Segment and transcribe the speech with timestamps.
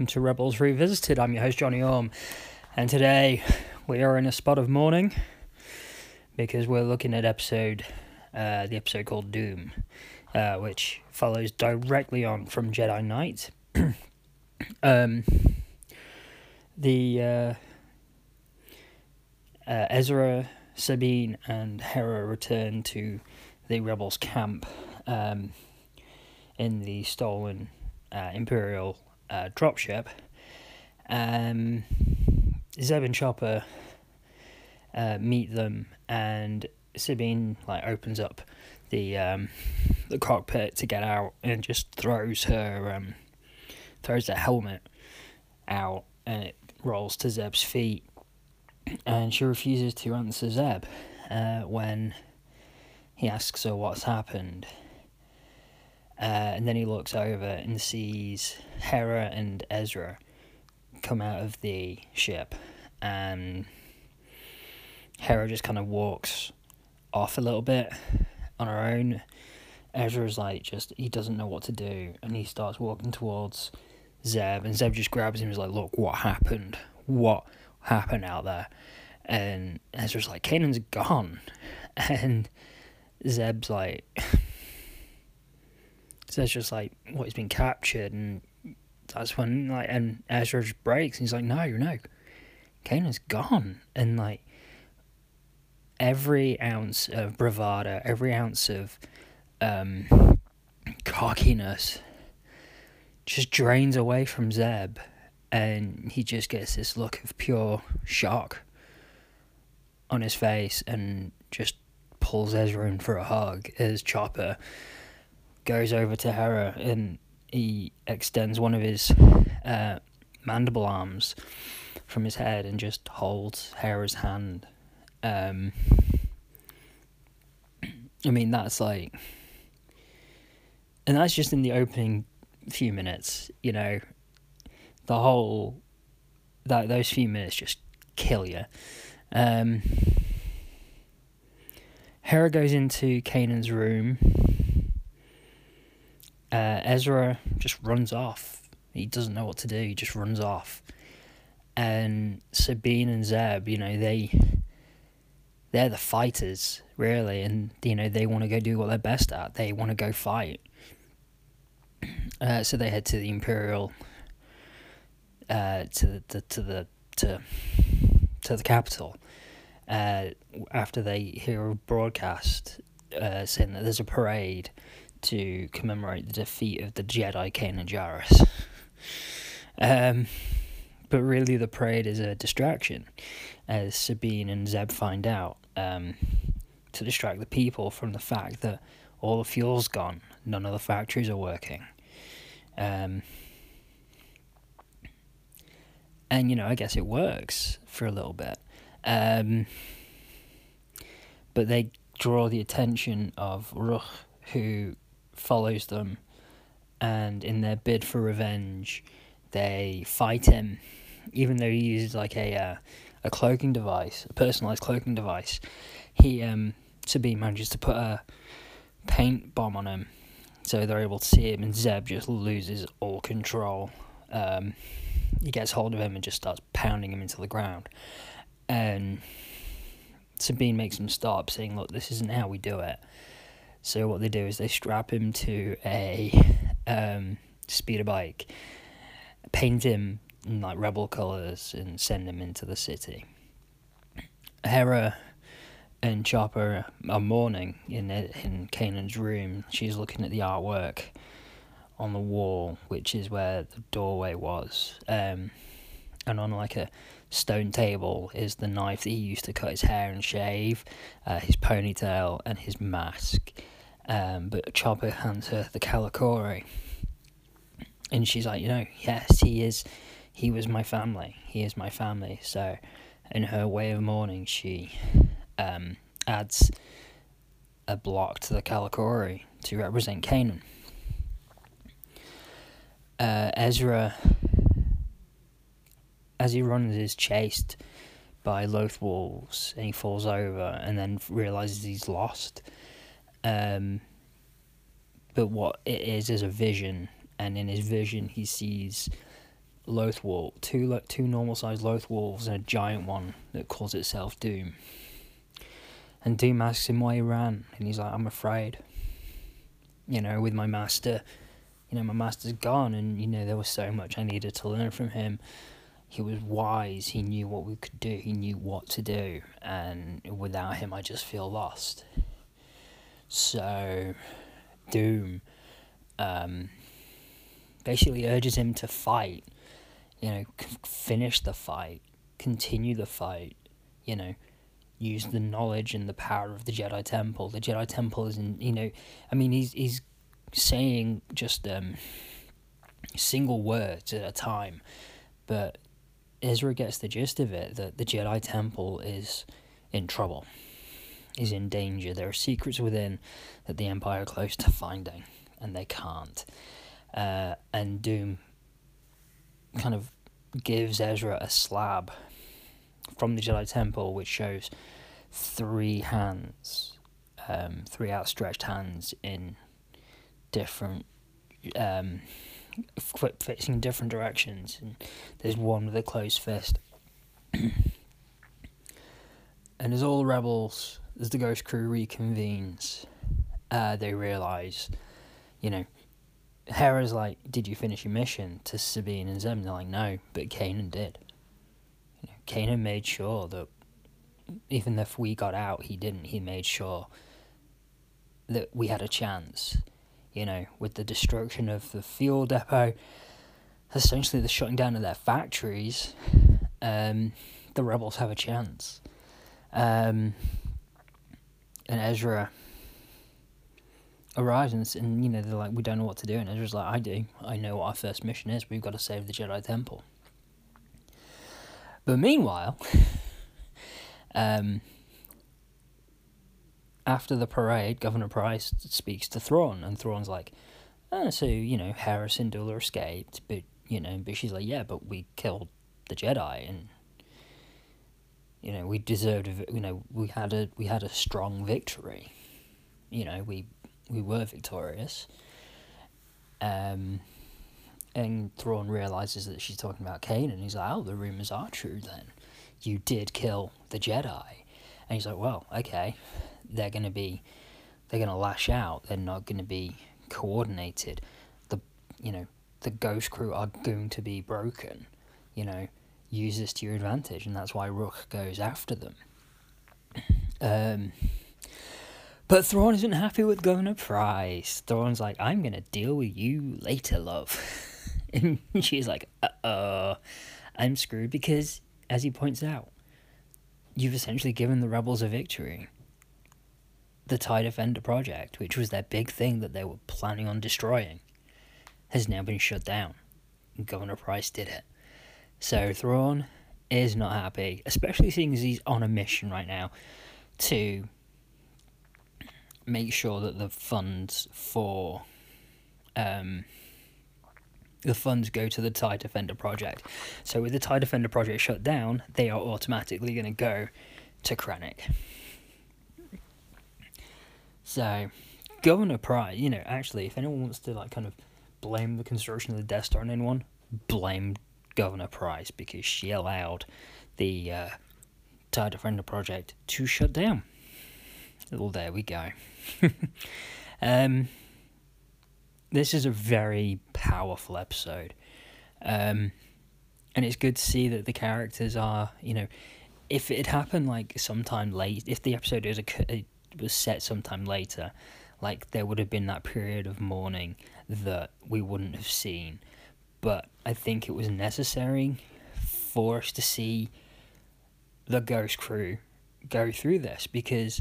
[0.00, 1.18] welcome to Rebels Revisited.
[1.18, 2.10] I'm your host, Johnny Orm,
[2.74, 3.42] and today
[3.86, 5.14] we are in a spot of mourning
[6.38, 7.84] because we're looking at episode,
[8.32, 9.72] uh, the episode called Dume,
[10.34, 13.50] uh, which follows directly on from Jedi Knight.
[14.82, 15.22] um,
[16.78, 17.54] the uh,
[19.66, 23.20] uh, Ezra, Sabine, and Hera return to
[23.68, 24.64] the Rebels camp
[25.06, 25.52] um,
[26.56, 27.68] in the stolen
[28.10, 28.96] uh, Imperial
[29.30, 30.06] uh, dropship.
[31.08, 31.84] Um,
[32.80, 33.64] Zeb and Chopper
[34.94, 36.66] uh, meet them, and
[36.96, 38.42] Sabine like opens up
[38.90, 39.48] the um,
[40.08, 43.14] the cockpit to get out, and just throws her um,
[44.02, 44.88] throws the helmet
[45.68, 48.04] out, and it rolls to Zeb's feet,
[49.06, 50.84] and she refuses to answer Zeb
[51.30, 52.14] uh, when
[53.14, 54.66] he asks her what's happened.
[56.20, 60.18] Uh, and then he looks over and sees Hera and Ezra
[61.02, 62.54] come out of the ship,
[63.00, 63.64] and
[65.18, 66.52] Hera just kind of walks
[67.14, 67.90] off a little bit
[68.58, 69.22] on her own.
[69.94, 73.72] Ezra's like just he doesn't know what to do, and he starts walking towards
[74.26, 75.46] Zeb, and Zeb just grabs him.
[75.46, 76.76] and is like, "Look, what happened?
[77.06, 77.46] What
[77.80, 78.66] happened out there?"
[79.24, 81.40] And Ezra's like, "Kanan's gone,"
[81.96, 82.46] and
[83.26, 84.04] Zeb's like.
[86.30, 88.40] So it's just like what he's been captured, and
[89.12, 91.98] that's when like and Ezra just breaks, and he's like, "No, you no,
[92.84, 94.40] Kanan's gone," and like
[95.98, 98.98] every ounce of bravado, every ounce of
[99.60, 100.38] um,
[101.04, 101.98] cockiness
[103.26, 104.98] just drains away from Zeb,
[105.50, 108.62] and he just gets this look of pure shock
[110.08, 111.74] on his face, and just
[112.20, 114.56] pulls Ezra in for a hug as Chopper
[115.64, 117.18] goes over to Hera and
[117.52, 119.10] he extends one of his
[119.64, 119.98] uh,
[120.44, 121.34] mandible arms
[122.06, 124.66] from his head and just holds Hera's hand.
[125.22, 125.72] Um,
[128.24, 129.14] I mean, that's like,
[131.06, 132.24] and that's just in the opening
[132.68, 133.50] few minutes.
[133.62, 134.00] You know,
[135.06, 135.80] the whole
[136.66, 137.78] that those few minutes just
[138.16, 138.64] kill you.
[139.32, 139.82] Um,
[142.22, 144.18] Hera goes into Kanan's room
[146.52, 148.68] uh, Ezra just runs off.
[148.92, 149.76] He doesn't know what to do.
[149.76, 150.82] He just runs off.
[151.76, 154.30] And Sabine and Zeb, you know, they
[155.72, 159.32] they're the fighters really, and you know they want to go do what they're best
[159.32, 159.54] at.
[159.54, 160.60] They want to go fight.
[162.40, 163.92] Uh, so they head to the Imperial,
[165.50, 167.38] uh, to the, to, the to
[168.40, 169.14] to the capital.
[169.86, 170.28] Uh,
[170.70, 172.80] after they hear a broadcast
[173.20, 174.70] uh, saying that there's a parade
[175.22, 178.46] to commemorate the defeat of the Jedi Kanan Jarrus.
[179.78, 180.26] Um,
[181.08, 183.06] but really, the parade is a distraction,
[183.66, 186.14] as Sabine and Zeb find out, um,
[186.92, 188.82] to distract the people from the fact that
[189.20, 191.84] all the fuel's gone, none of the factories are working.
[192.78, 193.22] Um,
[196.30, 198.58] and, you know, I guess it works for a little bit.
[199.04, 199.66] Um,
[201.54, 204.94] but they draw the attention of Rukh, who
[205.32, 206.18] follows them,
[207.00, 209.02] and in their bid for revenge,
[209.52, 210.78] they fight him,
[211.32, 212.76] even though he uses like a uh,
[213.24, 215.60] a cloaking device, a personalized cloaking device.
[216.14, 216.74] He um
[217.06, 218.22] Sabine manages to put a
[219.06, 220.08] paint bomb on him,
[220.62, 223.90] so they're able to see him, and Zeb just loses all control.
[224.30, 224.74] Um,
[225.42, 227.88] he gets hold of him and just starts pounding him into the ground,
[228.68, 229.20] and
[230.38, 232.98] Sabine makes him stop, saying, "Look, this isn't how we do it."
[233.82, 236.32] So what they do is they strap him to a
[236.86, 238.52] um, speeder bike,
[239.52, 243.24] paint him in like rebel colors, and send him into the city.
[244.64, 245.16] Hera
[246.02, 249.64] and Chopper are mourning in in Kanan's room.
[249.70, 251.02] She's looking at the artwork
[251.98, 254.98] on the wall, which is where the doorway was.
[255.08, 255.50] Um,
[256.26, 256.88] and on like a
[257.30, 260.84] stone table is the knife that he used to cut his hair and shave,
[261.26, 263.52] uh, his ponytail, and his mask.
[264.10, 266.64] Um, but Chopper hands her the Kalikori.
[268.10, 269.84] And she's like, you know, yes, he is,
[270.32, 271.36] he was my family.
[271.46, 272.40] He is my family.
[272.42, 272.76] So,
[273.30, 274.90] in her way of mourning, she
[275.58, 275.96] um,
[276.26, 276.72] adds
[277.86, 280.60] a block to the Kalikori to represent Kanan.
[283.20, 284.16] Uh, Ezra,
[286.40, 287.76] as he runs, is chased
[288.42, 292.62] by Loth wolves and he falls over and then realizes he's lost.
[293.44, 294.00] Um,
[295.34, 297.08] but what it is is a vision,
[297.38, 299.08] and in his vision, he sees
[299.86, 304.38] Loth wolf, two two normal sized Loth wolves and a giant one that calls itself
[304.38, 304.74] Dume.
[306.24, 308.78] And Dume asks him why he ran, and he's like, "I'm afraid."
[310.06, 311.22] You know, with my master,
[311.88, 314.68] you know, my master's gone, and you know there was so much I needed to
[314.68, 315.40] learn from him.
[316.08, 317.08] He was wise.
[317.08, 318.16] He knew what we could do.
[318.16, 322.04] He knew what to do, and without him, I just feel lost.
[323.32, 324.14] So,
[324.90, 325.40] Dume,
[326.18, 326.68] um,
[327.84, 329.44] basically urges him to fight.
[330.20, 332.02] You know, c- finish the fight,
[332.40, 333.56] continue the fight.
[334.04, 334.34] You know,
[334.98, 337.50] use the knowledge and the power of the Jedi Temple.
[337.50, 338.60] The Jedi Temple is in.
[338.60, 338.90] You know,
[339.30, 340.02] I mean, he's he's
[340.52, 341.94] saying just um,
[343.16, 344.80] single words at a time,
[345.46, 345.78] but
[346.42, 349.46] Ezra gets the gist of it that the Jedi Temple is
[349.92, 350.44] in trouble,
[351.40, 352.12] is in danger.
[352.12, 353.18] There are secrets within
[353.66, 355.24] that the Empire are close to finding,
[355.58, 356.44] and they can't.
[357.14, 358.38] Uh, and Dume
[359.78, 360.12] kind of
[360.62, 362.12] gives Ezra a slab
[363.18, 364.70] from the Jedi Temple, which shows
[365.32, 366.98] three hands,
[367.48, 369.56] um, three outstretched hands in
[370.52, 371.06] different,
[371.74, 372.20] um,
[373.38, 374.78] facing different directions.
[374.80, 374.96] And
[375.38, 376.78] there's one with a closed fist.
[377.52, 377.72] and
[379.80, 383.04] as all the rebels, as the Ghost Crew reconvenes,
[383.70, 384.90] uh, they realize,
[385.60, 385.84] you know,
[386.68, 390.48] Hera's like, "Did you finish your mission?" To Sabine and Zeb, they're like, "No," but
[390.48, 391.18] Kanan did.
[392.22, 393.68] You know, Kanan made sure that
[394.68, 396.26] even if we got out, he didn't.
[396.26, 397.08] He made sure
[398.48, 399.78] that we had a chance.
[400.32, 402.94] You know, with the destruction of the fuel depot,
[403.94, 406.14] essentially the shutting down of their factories,
[406.80, 407.32] um,
[407.74, 409.00] the rebels have a chance.
[409.72, 410.34] Um,
[411.90, 412.50] and Ezra
[414.36, 416.72] arrives and, and you know they're like we don't know what to do and Ezra's
[416.72, 417.24] like I do.
[417.44, 418.70] I know what our first mission is.
[418.70, 420.04] We've got to save the Jedi Temple.
[422.06, 422.78] But meanwhile
[424.34, 424.80] um
[427.06, 430.52] after the parade Governor Price speaks to Thrawn and Thrawn's like
[431.10, 435.06] oh, so you know Hera Syndulla escaped but you know but she's like yeah but
[435.06, 435.68] we killed
[436.08, 436.88] the Jedi and
[438.60, 442.32] you know we deserved a, you know we had a we had a strong victory
[443.10, 443.66] you know we
[444.10, 445.28] we were victorious.
[446.60, 447.20] Um,
[448.14, 451.70] and Thrawn realizes that she's talking about Kane, and He's like, "Oh, the rumors are
[451.70, 452.00] true.
[452.00, 452.24] Then
[452.82, 454.44] you did kill the Jedi."
[455.08, 456.16] And he's like, "Well, okay,
[456.68, 457.42] they're gonna be,
[458.08, 459.04] they're gonna lash out.
[459.04, 459.96] They're not gonna be
[460.28, 461.20] coordinated.
[461.68, 461.80] The,
[462.20, 462.46] you know,
[462.80, 465.06] the Ghost Crew are going to be broken.
[465.54, 465.88] You know,
[466.30, 469.14] use this to your advantage, and that's why Rukh goes after them."
[470.60, 471.12] Um,
[472.50, 474.82] but Thrawn isn't happy with Governor Price.
[474.84, 477.56] Thrawn's like, I'm gonna deal with you later, love.
[478.34, 480.16] and she's like, uh oh,
[480.76, 481.80] I'm screwed because,
[482.10, 482.90] as he points out,
[483.94, 485.86] you've essentially given the rebels a victory.
[487.28, 491.20] The TIE Defender project, which was their big thing that they were planning on destroying,
[492.08, 493.14] has now been shut down.
[493.86, 494.82] Governor Price did it.
[495.60, 496.46] So Thrawn
[496.90, 499.90] is not happy, especially seeing as he's on a mission right now
[500.58, 501.04] to
[502.86, 505.22] make sure that the funds for
[506.16, 506.64] um,
[508.02, 510.02] the funds go to the TIE Defender project.
[510.44, 513.88] So with the TIE Defender project shut down, they are automatically going to go
[514.44, 515.12] to Krennic.
[517.84, 518.30] So
[518.82, 521.34] Governor Price, you know, actually, if anyone wants to like kind of
[521.80, 523.64] blame the construction of the Death Star on anyone,
[524.08, 524.56] blame
[524.94, 526.84] Governor Price because she allowed
[527.36, 527.88] the uh,
[528.70, 530.62] TIE Defender project to shut down.
[531.70, 532.50] Well, there we go.
[534.02, 534.48] um,
[535.92, 538.34] this is a very powerful episode.
[539.02, 539.52] Um,
[540.34, 542.66] and it's good to see that the characters are, you know,
[543.28, 546.44] if it had happened like sometime late, if the episode is a,
[546.80, 548.12] was set sometime later,
[548.60, 550.76] like there would have been that period of mourning
[551.08, 552.80] that we wouldn't have seen.
[553.40, 555.36] But I think it was necessary
[555.80, 557.10] for us to see
[558.26, 559.18] the Ghost Crew
[559.68, 561.00] go through this because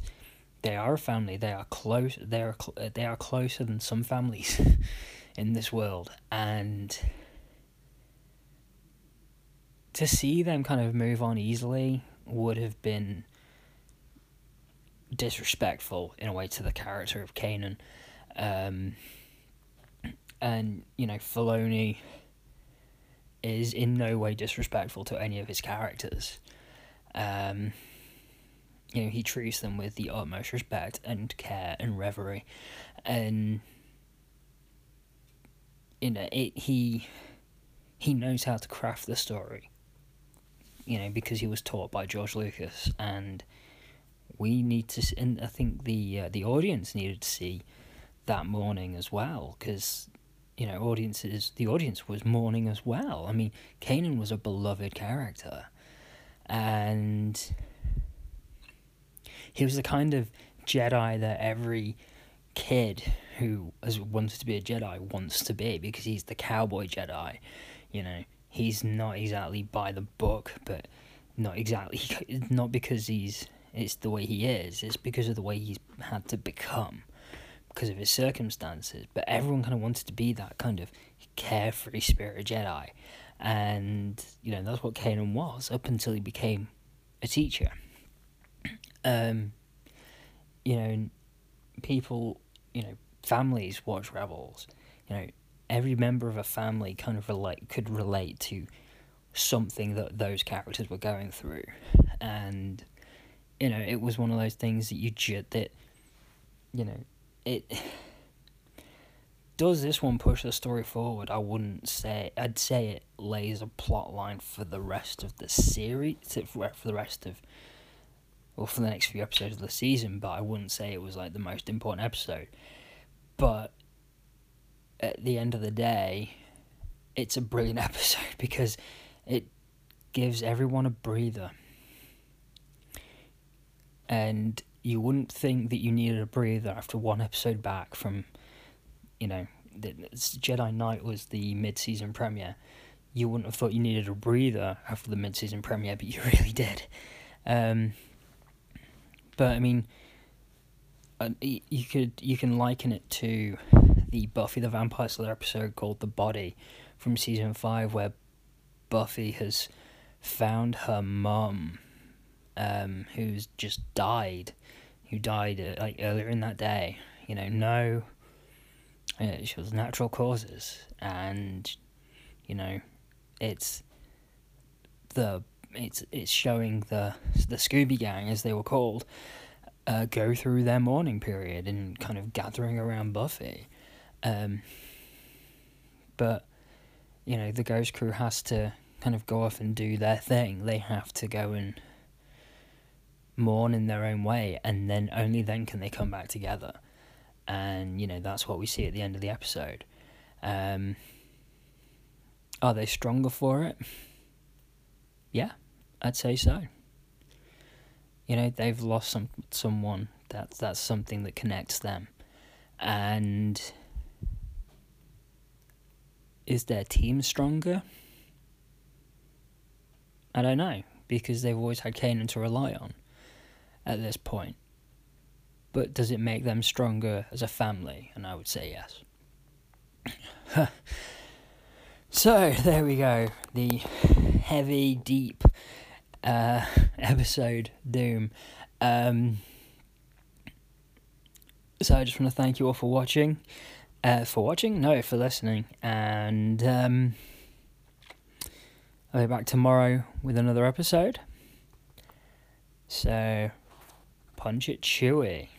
[0.61, 1.37] they are a family.
[1.37, 2.17] They are close.
[2.21, 4.59] They are cl- they are closer than some families
[5.37, 6.97] in this world, and
[9.93, 13.23] to see them kind of move on easily would have been
[15.15, 17.77] disrespectful in a way to the character of Kanan.
[18.35, 18.95] Um,
[20.41, 21.97] and you know, Filoni
[23.41, 26.39] is in no way disrespectful to any of his characters.
[27.15, 27.73] Um,
[28.93, 32.45] you know, he treats them with the utmost respect and care and reverie,
[33.05, 33.61] and
[36.01, 37.07] you know, it, he
[37.97, 39.69] he knows how to craft the story.
[40.85, 43.43] You know, because he was taught by George Lucas, and
[44.37, 45.15] we need to.
[45.17, 47.61] And I think the uh, the audience needed to see
[48.25, 50.09] that mourning as well, because
[50.59, 51.53] you know, audiences.
[51.55, 53.25] The audience was mourning as well.
[53.29, 55.67] I mean, Kanan was a beloved character,
[56.45, 57.41] and
[59.53, 60.29] he was the kind of
[60.65, 61.95] Jedi that every
[62.55, 66.87] kid who has wanted to be a Jedi wants to be because he's the cowboy
[66.87, 67.37] Jedi.
[67.93, 70.89] You know, he's not exactly by the book, but
[71.37, 72.01] not exactly
[72.49, 74.83] not because he's it's the way he is.
[74.83, 77.03] It's because of the way he's had to become
[77.79, 79.05] because of his circumstances.
[79.13, 80.91] But everyone kind of wanted to be that kind of
[81.37, 82.89] carefree spirit of Jedi,
[83.39, 86.67] and you know that's what Kanan was up until he became
[87.23, 87.69] a teacher.
[89.05, 89.53] Um,
[90.65, 91.09] you know,
[91.81, 92.41] people,
[92.73, 94.67] you know, families watch Rebels.
[95.09, 95.27] You know,
[95.69, 98.67] every member of a family kind of relate could relate to
[99.31, 101.63] something that those characters were going through,
[102.19, 102.83] and
[103.57, 105.71] you know, it was one of those things that you ju- that
[106.73, 107.05] you know
[107.45, 107.71] it
[109.59, 111.29] does this one push the story forward?
[111.29, 112.31] I wouldn't say.
[112.37, 116.15] I'd say it lays a plot line for the rest of the series,
[116.45, 117.41] for the rest of,
[118.55, 120.19] well, for the next few episodes of the season.
[120.19, 122.47] But I wouldn't say it was like the most important episode.
[123.35, 123.73] But
[125.01, 126.35] at the end of the day,
[127.17, 128.77] it's a brilliant episode because
[129.27, 129.45] it
[130.13, 131.51] gives everyone a breather.
[134.07, 138.25] And you wouldn't think that you needed a breather after one episode back from,
[139.19, 142.55] you know, the, Jedi Knight was the mid-season premiere.
[143.13, 146.51] You wouldn't have thought you needed a breather after the mid-season premiere, but you really
[146.51, 146.83] did.
[147.45, 147.93] Um,
[149.37, 149.87] but I mean,
[151.19, 153.57] uh, you could you can liken it to
[154.09, 156.55] the Buffy the Vampire Slayer episode called "The Body"
[156.97, 158.13] from season five, where
[158.89, 159.69] Buffy has
[160.21, 161.79] found her mum,
[162.57, 164.53] um, who's just died,
[165.09, 166.97] who died uh, like earlier in that day.
[167.27, 168.03] You know, no,
[169.19, 171.69] uh, she was natural causes, and
[172.45, 172.81] you know,
[173.39, 173.83] it's
[175.13, 177.15] the it's it's showing the
[177.47, 179.05] the Scooby Gang as they were called
[179.89, 183.67] uh, go through their mourning period and kind of gathering around Buffy,
[184.21, 184.61] um,
[186.15, 186.45] but
[187.25, 190.65] you know the Ghost Crew has to kind of go off and do their thing.
[190.65, 191.79] They have to go and
[193.39, 196.73] mourn in their own way, and then only then can they come back together.
[197.47, 199.85] And you know that's what we see at the end of the episode.
[200.43, 200.95] Um,
[202.61, 203.77] are they stronger for it?
[205.31, 205.51] Yeah,
[206.01, 206.63] I'd say so.
[208.27, 212.09] You know they've lost some someone that's that's something that connects them,
[212.79, 213.59] and
[216.45, 217.81] is their team stronger?
[220.35, 222.93] I don't know because they've always had Kanan to rely on
[223.89, 224.55] at this point.
[225.73, 228.11] But does it make them stronger as a family?
[228.15, 228.77] And I would say
[230.55, 230.69] yes.
[232.09, 233.27] so there we go.
[233.53, 233.77] The
[234.43, 235.43] heavy, deep
[236.23, 236.65] uh,
[236.99, 238.29] episode Dume.
[238.79, 239.39] Um,
[241.81, 243.37] so I just want to thank you all for watching.
[244.03, 244.79] Uh, for watching?
[244.79, 245.65] No, for listening.
[245.81, 247.15] And um,
[249.13, 251.19] I'll be back tomorrow with another episode.
[252.87, 253.51] So
[254.39, 255.49] punch it Chewie.